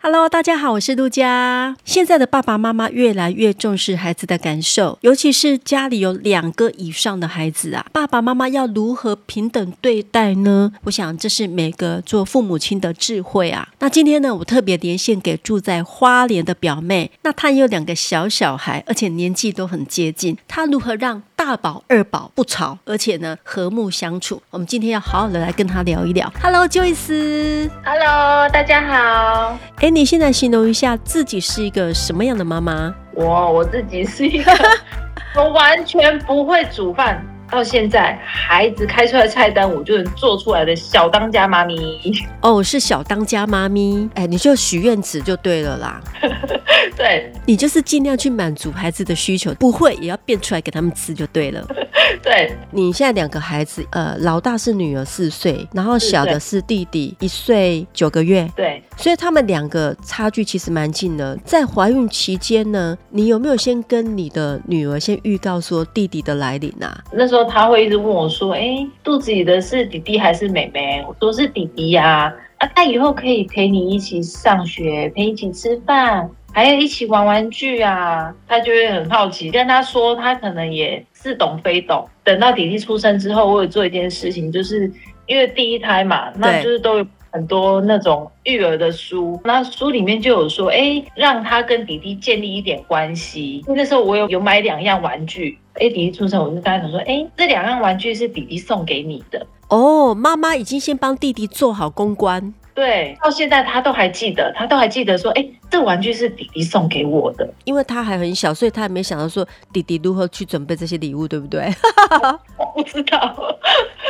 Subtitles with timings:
[0.00, 1.76] ？Hello，大家好，我是陆佳。
[1.84, 10.72] 现在的爸爸妈妈越来越重视孩子的感受，尤其是家里有两个以上的孩子啊，爸爸妈妈要如何平等对待呢？
[10.84, 13.68] 我想这是每个做父母亲的智慧啊。
[13.80, 24.42] 那今天呢，我特别连线给住在花莲的表妹，那她也有两个小小孩，而且年纪都很接近，她如何让大宝、二宝不吵，而且呢和睦相处？
[24.50, 26.30] 我们今天要好好的来跟他聊一聊。
[26.42, 27.70] Hello，Joyce。
[27.84, 29.56] Hello，大家好。
[29.76, 32.92] 哎，你现在形容一下自己是一个什么样的妈妈？
[33.14, 34.52] 我我自己是一个，
[35.38, 37.24] 我完全不会煮饭。
[37.50, 42.12] 到现在，孩子开出来的菜单，我就能做出来的小当家妈咪。
[42.42, 45.98] 哦，是小当家妈咪，哎，你就许愿池就对了啦。
[46.96, 51.66] 对，你就是尽量去满足孩子的需求，不会也要变出来给他们吃就对了。
[52.22, 58.48] 对，你现在两个孩子，呃，老大是女儿四岁，然后小的是弟弟一岁九个月。
[58.56, 61.36] 对，所以他们两个差距其实蛮近的。
[61.44, 67.02] 在怀孕期间呢，你有没有先跟你的女儿先预告说弟弟的来临啊？
[67.12, 72.32] 那时候他会一直问我说：“哎、欸，肚子里的是弟弟还是妹妹？”我说是弟弟呀。
[72.58, 76.28] 啊，他以后可以陪你一起上学，陪你一起吃饭。
[76.52, 79.50] 还要一起玩玩具啊，他就会很好奇。
[79.50, 82.08] 跟他说，他可能也似懂非懂。
[82.24, 84.90] 等到弟弟出生之后，我有做一件事情，就是
[85.26, 93.62] 因为第一胎嘛，那就是都有很多那种育儿的书，那书里面就有说，哎，让他跟弟弟建立一点关系。
[93.68, 99.46] 那时候我有有买两样玩具，哎，弟弟出生，我就跟他讲说，哎，这两样玩具是弟弟送给你的。
[99.68, 102.54] 哦，妈妈已经先帮弟弟做好公关。
[102.74, 111.72] 对，到现在他都还记得，他都还记得说，哎，这玩具是弟弟送给我的，因为他还很小，所以他还没想到说弟弟如何去准备这些礼物，对不对？
[112.56, 113.34] 我不知道。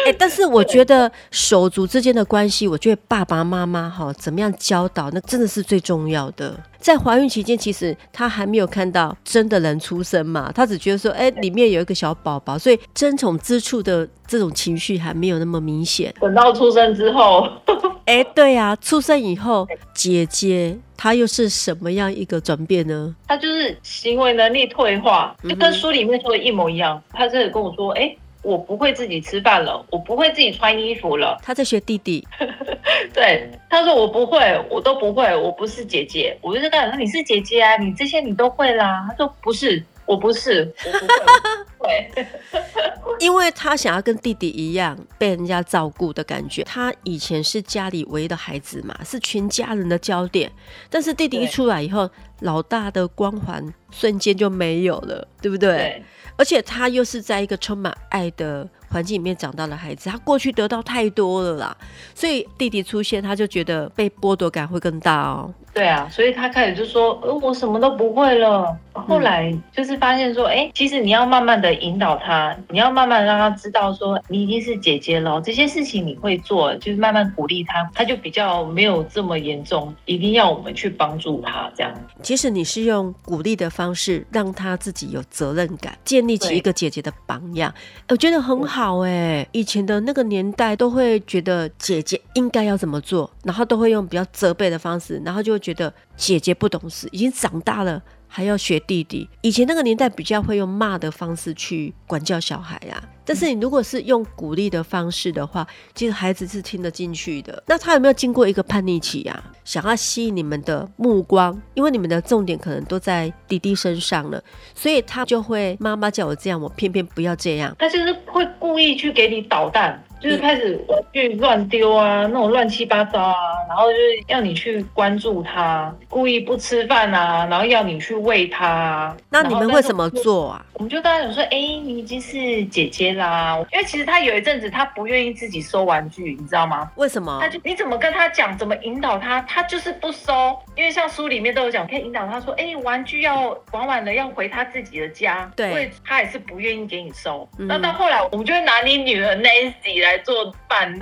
[0.07, 6.59] 哎，但是我觉得手足之间的关系，我觉得爸爸妈妈哈，怎么样教导，那真的是最重要的。
[6.79, 16.15] 在怀孕期间，其实他还没有看到真的人出生嘛，他只觉得说，哎，里面有一个小宝宝，所以争宠之处的这种情绪还没有那么明显。
[16.21, 17.49] 等到出生之后，
[18.05, 23.17] 哎，对啊，出生以后，姐姐她又是什么样一个转变呢？
[23.27, 27.03] 他就是行为能力退化，就跟书里面说的一模一样。
[27.13, 28.15] 他这里跟我说，哎。
[28.41, 31.37] 我不会自己吃饭了，我不会自己穿衣服了。
[31.43, 32.27] 他在学弟弟，
[33.13, 34.39] 对，他说我不会，
[34.71, 36.39] 我都不会，我不是姐姐。
[36.41, 39.05] 我就跟他说，你是姐姐啊，你这些你都会啦。
[39.09, 42.11] 他说不是，我不是，我不会。
[42.15, 42.27] 对，
[43.21, 46.65] 因为他想要跟弟弟一样被人家照顾的感觉。
[46.65, 50.51] 他以前是家里唯一的孩子嘛，是全家人的焦点。
[50.91, 52.09] 但是弟弟一出来以后，
[52.41, 55.77] 老大的光环瞬间就没有了，对不对？
[55.77, 56.05] 对
[56.37, 61.77] 而且他又是在一个充满爱的环境里面长大的孩子，他过去得到太多了啦，
[62.15, 65.53] 所以弟弟出现，他就觉得被剥夺感会更大哦。
[65.78, 68.77] 对啊，所以他开始就说，呃，我什么都不会了。
[68.93, 81.94] 后来就是发现说，哎、欸，其实你要慢慢的引导他，你要慢慢让他知道说，你已经是姐姐了，这些事情你会做，就是慢慢鼓励他，他就比较没有这么严重，一定要我们去帮助他这样。
[82.25, 87.72] 其实你是用鼓励的方式，让他自己有责任感，建立起一个姐姐的榜样，
[88.09, 89.47] 我觉得很好哎。
[89.53, 98.03] 以前的那个年代都会觉得姐姐应该要怎么做，然后都会用比较责备的方式，然后就会觉得姐姐不懂事，已经长大了。
[98.31, 103.03] 还要学弟弟，以前那个年代比较会用骂的方式去管教小孩啊。
[103.25, 107.62] 但是你如果是用鼓励的方式的话，其实孩子是听得进去的。
[107.67, 109.43] 那他有没有经过一个叛逆期啊？
[109.65, 114.43] 想要吸引你们的目光，因为你们的重点可能都在弟弟身上了，
[114.75, 117.75] 所以他就会妈妈叫我这样，我偏偏不要这样。
[117.79, 120.05] 他就是会故意去给你捣蛋。
[120.21, 123.35] 就是开始玩具乱丢啊，那种乱七八糟啊，
[123.69, 129.17] 然后就是要你去关注他，故意不吃饭啊，然后要你去喂他。
[129.31, 130.65] 那你们会怎么做啊？
[130.79, 133.57] 我们就跟他讲说，哎、欸，你已经是姐姐啦。
[133.71, 136.91] 因为其实他有一阵子他不愿意自己收玩具，你知道吗？
[136.97, 137.39] 为什么？
[137.41, 140.59] 他就你怎么跟他讲，怎么引导他，他就是不收。
[140.75, 145.49] 因为像书里面都有讲，可以引导他说，哎、欸，玩具要玩完了要回他自己的家。
[145.55, 147.49] 对，他也是不愿意给你收。
[147.59, 150.09] 嗯、那到后来，我们就会拿你女儿 Nancy 来。
[150.09, 151.01] 来做范例，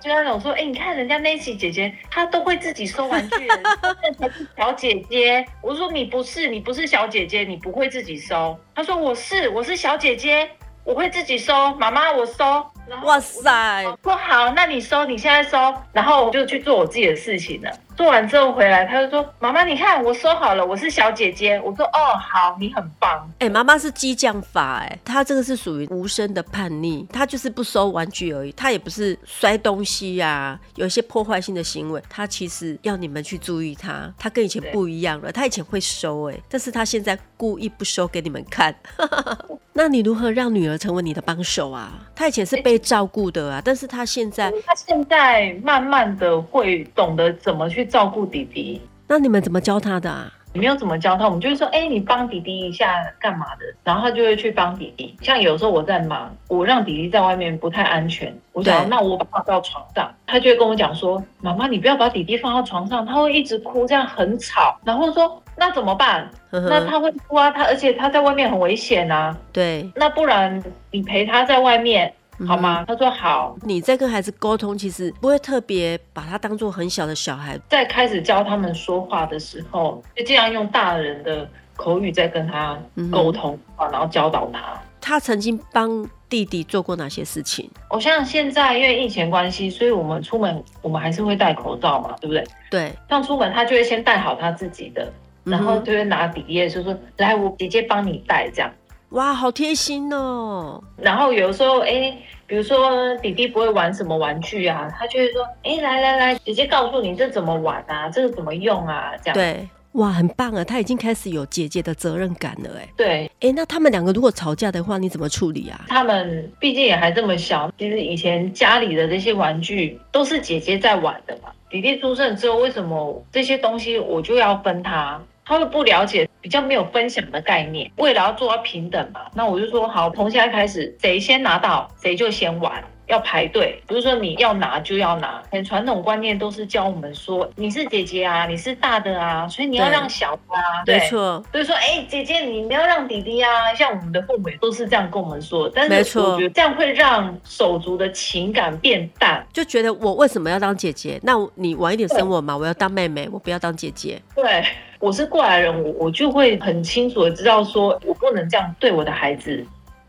[0.00, 3.46] 就那种说，哎、欸，你看人家 Nancy 姐姐，她都会自己收玩具，
[3.82, 5.44] 那才是小姐姐。
[5.62, 8.58] 我说你不是，你不是小姐姐，你不会自己收。
[8.74, 10.48] 她说我是，我是小姐姐，
[10.84, 11.74] 我会自己收。
[11.74, 12.64] 妈妈，我收。
[13.02, 13.84] 哇塞！
[14.04, 17.70] 说好，那你收，你现在收，然后我就去做我自己的事情了。
[17.96, 38.74] 做完之后回来，他就说：“妈妈，你看我收好了，我是小姐姐。”我说：“哦，好，你很棒。”哎，妈妈是激将法，哎，她这个是属于无声的叛逆，她就是不收玩具而已，她也不是摔东西呀、啊，有一些破坏性的行为，她其实要你们去注意她，她跟以前不一样了，她以前会收，哎，但是她现在故意不收给你们看。
[39.78, 41.92] 那你如何让女儿成为你的帮手啊？
[42.14, 47.84] 她以前是被照顾的啊，但是她现在，她现在慢慢的会懂得怎么去。
[47.84, 50.32] 照顾弟弟，那你们怎么教她的啊？
[50.56, 53.66] 你没有怎么教他，我们就会说，哎、欸，你帮弟弟一下干嘛的？
[53.84, 55.14] 然后他就会去帮弟弟。
[55.20, 64.80] 像有时候我在忙，我让弟弟在外面不太安全，我想，那我把他放到床上，他就会跟我讲说，妈妈，你不要把弟弟放到床上，他会一直哭，这样很吵。
[64.82, 66.26] 然后说，那怎么办？
[66.50, 69.36] 那他会哭啊，他而且他在外面很危险啊。
[69.52, 72.10] 对，那不然你陪他在外面。
[72.46, 72.84] 好吗？
[72.86, 73.56] 他说好。
[73.62, 77.58] 你在跟孩子沟通，其实不会特别把他当做很小的小孩。
[77.68, 82.76] 在开始教他们说话的时候，就尽量用大人的口语在跟他
[83.10, 84.80] 沟通，然后教导他。
[85.00, 87.70] 他曾经帮弟弟做过哪些事情？
[87.88, 92.44] 我像现在因为疫情关系，所以我们出门我们还是会戴口罩嘛，对不对？
[92.70, 92.92] 对。
[93.08, 95.12] 像出门，他就会先戴好他自己的，
[95.44, 98.68] 然后就会拿弟弟的，就说：“来，我姐姐帮你戴。”这样。
[99.16, 100.78] 哇，好贴心哦！
[100.98, 102.14] 然后有时候，哎，
[102.46, 109.34] 比如说弟弟不会玩什么玩具啊，他就会说，哎，来来来，姐姐告诉你这怎么玩啊，这个怎么用啊，这样。
[109.34, 110.62] 对，哇，很棒啊！
[110.62, 112.86] 他已经开始有姐姐的责任感了，哎。
[112.94, 115.86] 对，哎，那他们两个如果吵架的话，你怎么处理啊？
[115.88, 121.48] 他们毕竟也还这么小，其实以前家里的这些玩具都是姐姐在玩的嘛。
[121.70, 125.18] 弟弟出生之后，为什么这些东西我就要分他？
[125.46, 127.90] 他会不了解，比较没有分享的概念。
[127.96, 132.82] 为了要做到平等嘛，那我就说好，从现在开始，谁先拿到谁就先玩。
[133.06, 135.42] 要排队，不是说你要拿就要拿。
[135.50, 140.82] 很传统观念都是教我们说，你是姐姐啊，你是大的啊，所以你要让小的啊。
[140.84, 141.44] 对，没错。
[141.52, 143.72] 所以说，哎、欸，姐姐，你要让弟弟啊。
[143.74, 151.20] 像我们的父母也都是这样跟我们说，但是我觉得这样会让手足的情感变淡，就觉得我为什么要当姐姐？
[151.22, 154.20] 那你晚一点生我嘛，我要当妹妹，我不要当姐姐。
[154.34, 154.64] 对，
[154.98, 159.64] 我是过来人，我我就会很清楚的知道说，我不能这样对我的孩子。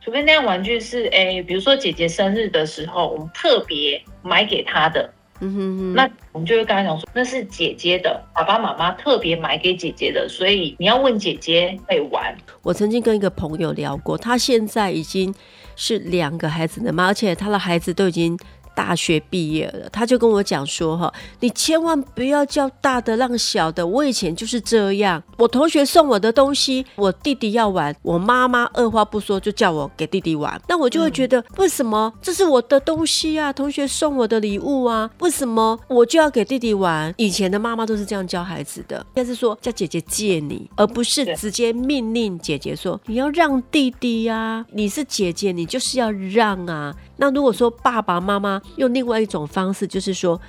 [0.07, 12.33] 除非那样玩具是诶、欸，比如说姐姐生日的时候，我们特别买给她的，嗯哼哼，那我们就会跟她讲说，那是姐姐的，爸爸妈妈特别买给姐姐的，所以你要问姐姐可以玩。
[12.61, 15.35] 我曾经跟一个朋友聊过，她现在已经
[15.75, 18.39] 是两个孩子的妈，而且她的孩子都已经。
[18.77, 23.85] 大学毕业了，他就跟我讲说：“哈，你千万不要叫大的让小的。
[23.85, 30.61] 我以前就是这样，我同学送我的东西，我弟弟要玩，我妈妈二话不说就叫我给弟弟玩。
[30.67, 33.51] 那我就会觉得，为什么这是我的东西啊？
[33.51, 37.11] 同学送我的礼物啊，为什么我就要给弟弟玩？
[37.17, 44.63] 以前的妈妈都是这样教孩子的，应该是说叫姐姐借你，而不是直接命令姐姐说你要让弟弟呀。
[44.71, 50.39] 你是姐姐，你就是要让啊。”那如果说爸爸妈妈用另外一种方式，就是说，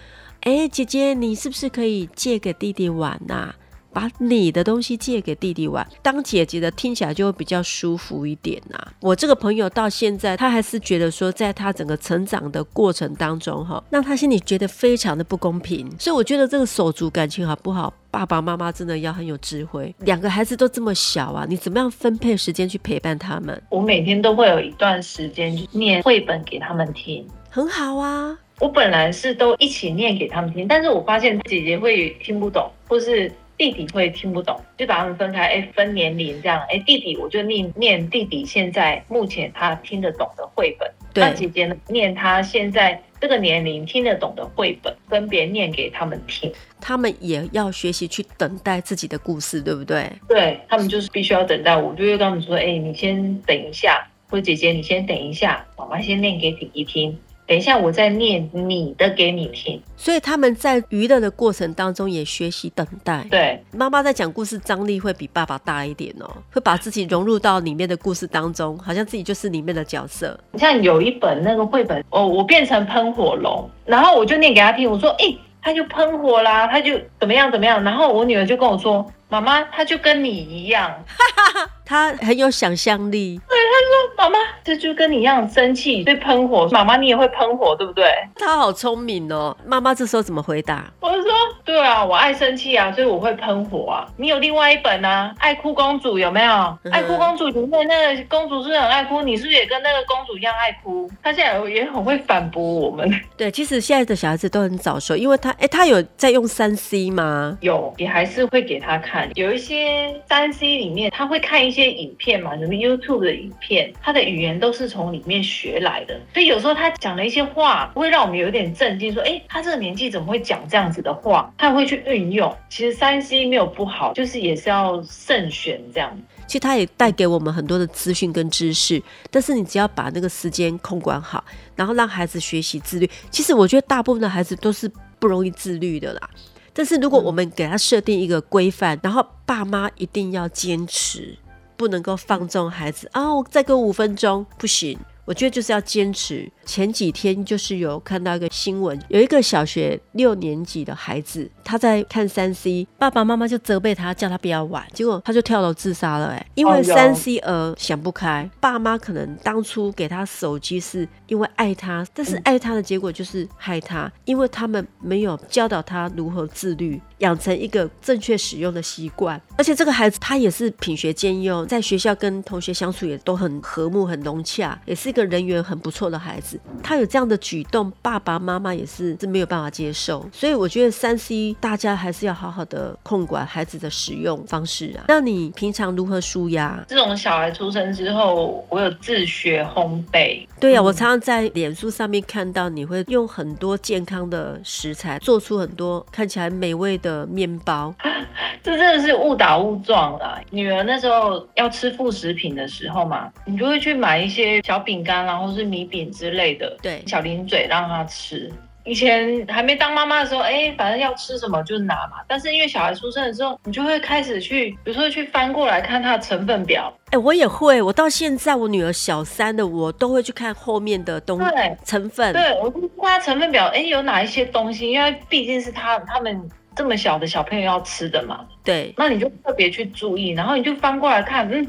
[0.40, 3.54] 哎，姐姐，你是不是可以借给弟弟玩呐？
[3.92, 8.78] 把你的东西借给弟弟玩，当姐姐的听起来就会比较舒服一点呐。
[9.00, 15.90] 我这个朋友到现在，他还是觉得说，在他整个成长的过程当中，哈，让他心里觉得非常的不公平。
[15.98, 17.92] 所以我觉得这个手足感情好不好？
[18.10, 19.94] 爸爸妈妈真的要很有智慧。
[20.00, 23.60] 两个孩子都这么小啊，你怎么样分配时间去陪伴他们？
[23.68, 28.38] 我每天都会有一段时间念绘本给他们听，很好啊。
[28.60, 33.30] 我本来是都一起念给他们听，但是我发现姐姐会听不懂，或是。
[33.58, 46.50] 弟弟会听不懂，就把他们分开，哎，分年龄这样，哎，弟弟我就念念弟弟现在目前他听得懂的绘本，对，那姐姐呢念他现在这个年龄听得懂的绘本，分别念给他们听。
[46.80, 50.08] 他们也要学习去等待自己的故事，对不对？
[50.28, 57.18] 对，他们就是必须要等待，我就会跟他们说，哎，你先等一下，或者姐姐你先等一下，妈妈先念给弟弟听。
[57.48, 59.80] 等一下，我再念你的给你听。
[59.96, 63.26] 所以他们在娱乐的过程当中也学习等待。
[63.30, 70.38] 对，妈妈在讲故事张力会比爸爸大一点哦，会把自己融入到里面的故事当中，好像自己就是里面的角色。
[70.52, 79.04] 你像有一本那个绘本哦，我变成喷火龙，然后我就念给他听，我说，哎，他就喷火啦，他就怎么样怎么样，然后我女儿就跟我说。
[79.28, 81.04] 妈妈，她就跟你一样，
[81.84, 83.38] 她很有想象力。
[83.48, 86.66] 对，她说：“妈妈，这就跟你一样生气，会喷火。
[86.68, 89.56] 妈妈，你也会喷火，对不对？”她好聪明哦。
[89.66, 90.90] 妈妈这时候怎么回答？
[91.00, 91.30] 我就说
[91.64, 94.08] ：“对啊，我爱生气啊，所以我会喷火啊。
[94.16, 96.52] 你有另外一本啊，《爱哭公主》有没有？
[96.84, 99.20] 嗯《爱哭公主》里面那个公主是很爱哭？
[99.22, 101.10] 你是不是也跟那个公主一样爱哭？
[101.22, 103.08] 她现在也很会反驳我们。
[103.36, 107.56] 对，其实现在的小孩子都很早熟，因为他哎，他有在用三 C 吗？
[107.60, 109.17] 有，也还是会给他看。
[109.34, 116.20] 有一些三 C 里面，他会看一些影片嘛，什么 YouTube 的影片，他的语言都是从里面学来的。
[116.32, 121.52] 所以有时候他讲了一些话，会让我们有点震惊，说，哎，他这个年纪怎么会讲这样子的话？
[121.56, 122.54] 他会去运用。
[122.68, 126.18] 其实三 C 没有不好，就是也是要慎选这样。
[126.46, 131.44] 其实他也带给我们很多的资讯跟知识，但是你只要把那个时间控管好，
[131.76, 133.10] 然后让孩子学习自律。
[133.30, 136.30] 其实我觉得大部分的孩子都是不容易自律的啦。
[136.78, 141.36] 但是如果我们给他设定一个规范，然后爸妈一定要坚持，
[141.76, 144.96] 不能够放纵孩子啊，我再给我五分钟不行。
[145.28, 146.50] 我觉得就是要坚持。
[146.64, 156.28] 前几天就是有看到一个新闻，有一个小学六年级的孩子，他在看三 C，爸爸妈妈就责备他，叫他不要玩，结果他就跳楼自杀了。
[156.28, 169.40] 哎，因为三 C 而想不开，爸妈可能当初给他手机是因为爱他，但是爱他的结果就是害他，因为他们没有教导他如何自律，养成一个正确使用的习惯。
[169.56, 175.28] 而且这个孩子他也是品学兼优，在学校跟同学相处也都很和睦、很融洽，也是一个。
[175.28, 185.04] 人缘很不错的孩子，他有这样的举动，爸爸妈妈也是是没有办法接受，所以我觉得三 C 大家还是要好好的控管孩子的使用方式啊。
[185.08, 186.82] 那你平常如何舒压？
[186.88, 190.46] 这种小孩出生之后，我有自学烘焙。
[190.58, 197.94] 对呀、啊，我常常在脸书上面看到你会用很多健康的食材，做出很多看起来美味的面包。
[198.62, 200.40] 这真的是误打误撞啦！
[200.50, 208.52] 女儿那时候要吃副食品的时候嘛，你就会去买一些小饼干，然后是米饼之类的，对，小零嘴让她吃。
[208.84, 212.18] 以前还没当妈妈的时候，哎，反正要吃什么就拿嘛。
[212.26, 216.92] 但是因为小孩出生的时候，你就会开始去，比如说去翻过来看它的成分表。
[217.10, 222.32] 哎，我也会，我到现在我女儿小三的，我都会去看后面的东西对成分。
[222.32, 224.90] 对，我就看它成分表，哎，有哪一些东西？
[224.90, 226.48] 因为毕竟是他他们。
[226.78, 228.46] 这么小的小朋友要吃的嘛？
[228.62, 231.66] 对，那你就特别去注意，然后你就翻过来看，嗯，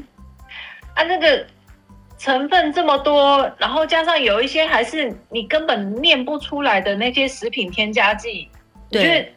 [0.94, 1.44] 啊，那个
[2.16, 8.48] 成分这么多，然后加上有一些还是你根本念不出来的那些食品添加剂，
[8.88, 9.28] 对，我觉得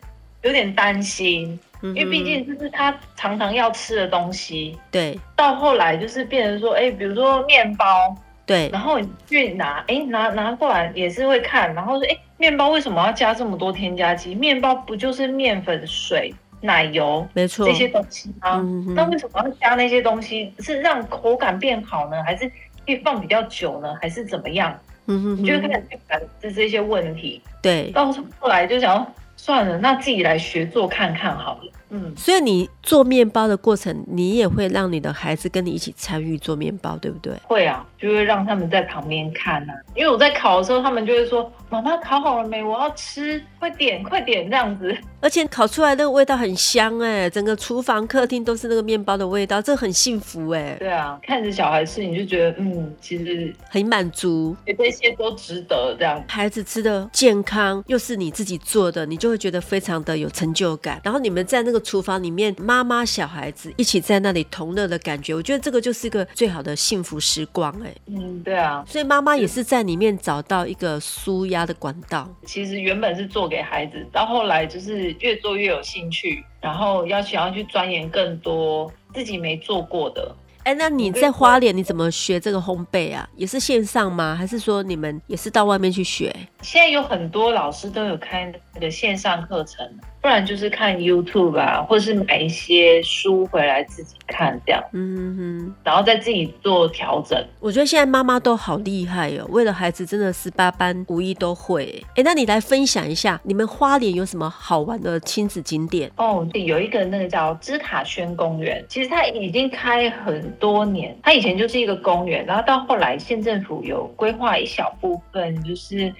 [0.43, 4.77] 有点担心，嗯、因为毕竟这是他常常要吃的东西。
[4.91, 8.15] 对，到后来就是变成说，哎，比如说面包。
[8.45, 14.35] 对，然后你去拿，哎，拿拿过来也是会看，然后说，哎，面包为什么要加这么多添加剂？
[14.35, 18.59] 面包不就是面粉、水、奶油，没错，这些东西吗？
[18.63, 20.53] 嗯、那为什么要加那些东西？
[20.59, 22.47] 是让口感变好呢，还是
[22.85, 24.77] 可以放比较久呢，还是怎么样？
[25.07, 27.41] 嗯哼，哼，你就开始去反思这些问题。
[27.61, 29.05] 对，到后来就想，
[29.37, 31.71] 算了，那自己来学做看看好了。
[31.95, 37.31] 嗯，所以你做面包的过程，你也会让你的孩子跟你一起参与做面包，对不对？
[37.43, 39.73] 会啊，就会让他们在旁边看啊。
[39.95, 42.63] 因为我在烤的时候，他们就会说：“妈妈烤好了没？
[42.63, 44.97] 我要吃，快点，快点！”这样子。
[45.21, 50.75] 而且烤出来那个味道很香哎，整个厨房、客厅都是那个面包的味道，这很幸福哎。
[50.79, 56.21] 对啊，看着小孩吃，你就觉得嗯，其实很满足，这些都值得这样。
[56.27, 60.99] 孩子吃的健康，又是你自己做的，你就会觉得非常的有成就感。
[61.03, 61.82] 然后你们在那个。
[61.83, 67.71] 厨房里面，妈妈、小孩子一起在那里同乐的感觉，我觉得这个就是一个最好的幸福时光。
[67.83, 72.27] 哎，嗯，对啊，所以妈妈也是在里面找到一个舒压的管道。
[72.45, 80.35] 其实原本是做给孩子，到后来就是越做越有兴趣，然后要想要去钻研更多自己没做过的。
[80.63, 83.27] 哎，那你在花莲你怎么学这个烘焙啊？
[83.35, 84.35] 也是线上吗？
[84.35, 86.33] 还是说你们也是到外面去学？
[86.61, 89.87] 现在有很多老师都有开那个线上课程。
[90.21, 97.37] 不然就是看 YouTube 啊，或者是买一些书回来自己看这样，嗯哼，然后再自己做调整。
[97.59, 102.01] 我觉得现在妈妈都好厉害哦，为了孩子真的十八般武艺都会。
[102.15, 106.09] 哎，那你来分享一下，你们花莲有什么好玩的亲子景点？
[106.15, 116.13] 哦，有一个那个叫芝塔轩公园，其实它已经开很多年，它以前就是一个公园，然后到后来县政府有规划一小部分就是。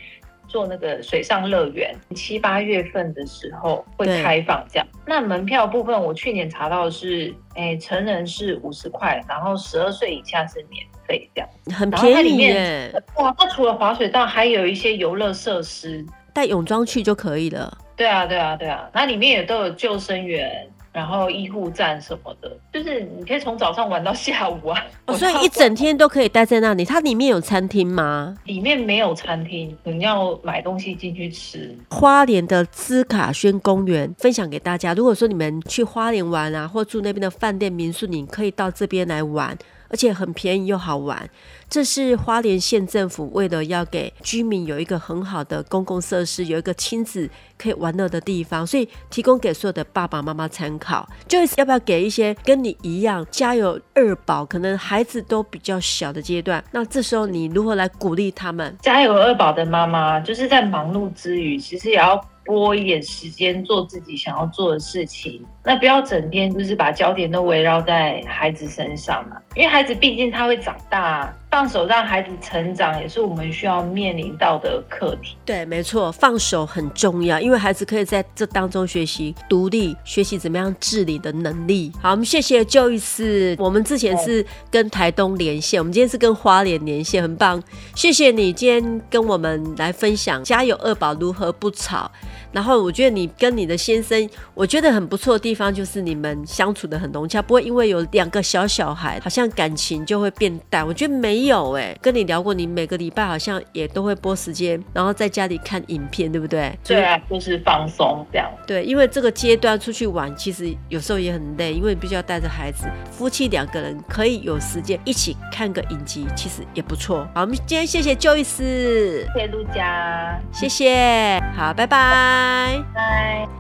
[0.46, 4.86] 做那个水上乐园，七八月份的时候会开放这样。
[5.04, 12.94] 那门票部分，我去年查到是，哎、欸，成人是五十块，然后十二岁以下是免费这样，很便宜耶。
[13.16, 17.76] 哇，它除了滑水道，还有一些游乐设施，带泳装去就可以了。
[17.96, 20.70] 对啊，对啊，对啊，那里面也都有救生员。
[20.94, 24.86] 然后医护站什么的，就是你可以从早上玩到下午啊。
[25.08, 26.86] 哦， 所以一整天都可以待在那里。
[26.86, 28.38] 它里面有餐厅吗？
[28.46, 31.76] 里面没有餐厅，你要买东西进去吃。
[31.90, 39.58] 花莲的兹卡轩公园分享给大家，如果说你们去花莲玩啊，或住那边的饭店民宿，你可以到这边来玩。
[39.94, 41.30] 而且很便宜又好玩，
[41.70, 51.08] 这是花莲县政府为了要给居民有一个很好的公共设施，有一个亲子可以玩乐的地方，所以提供给所有的爸爸妈妈参考。
[51.28, 58.76] 就是要不要给一些跟你一样家有二宝，可能孩子都比较小的阶段，那这时候你如何来鼓励他们？
[58.82, 62.20] 家有二宝的妈妈，就是在忙碌之余，其实也要。
[62.46, 71.34] 拨一点时间做自己想要做的事情，那不要整天就是把焦点都围绕在孩子身上嘛，因为孩子毕竟他会长大。
[71.54, 75.38] 放手让孩子成长，也是我们需要面临到的课题。
[75.46, 81.92] 对，没错，放手很重要，因为孩子可以在这当中学习独立，学习怎么样治理的能力。
[82.02, 83.56] 好，我们谢谢 Joyce。
[83.60, 87.62] 我们之前是跟台东连线，我们今天是跟花莲连线，很棒。
[87.94, 92.10] 谢谢你今天跟我们来分享家有二宝如何不吵。
[92.52, 100.84] 然后我觉得你跟你的先生，我觉得很不错的地方就是你们相处的很融洽，不会因为有两个小小孩，好像感情就会变淡。
[100.88, 101.43] 我觉得没。
[101.44, 106.74] 没有哎、欸，跟你聊过，你每个礼拜好像也都会拨时间，然后在家里看影片，对不对？
[106.86, 108.50] 对啊，就是放松这样。
[108.66, 112.88] 对，因为这个阶段出去玩，其实有时候也很累，因为你必须要带着孩子。
[113.12, 117.28] 夫妻两个人可以有时间一起看个影集，其实也不错。
[117.36, 123.54] 好，我们今天谢谢 Joyce，谢谢陆家，谢谢，好，拜拜，拜。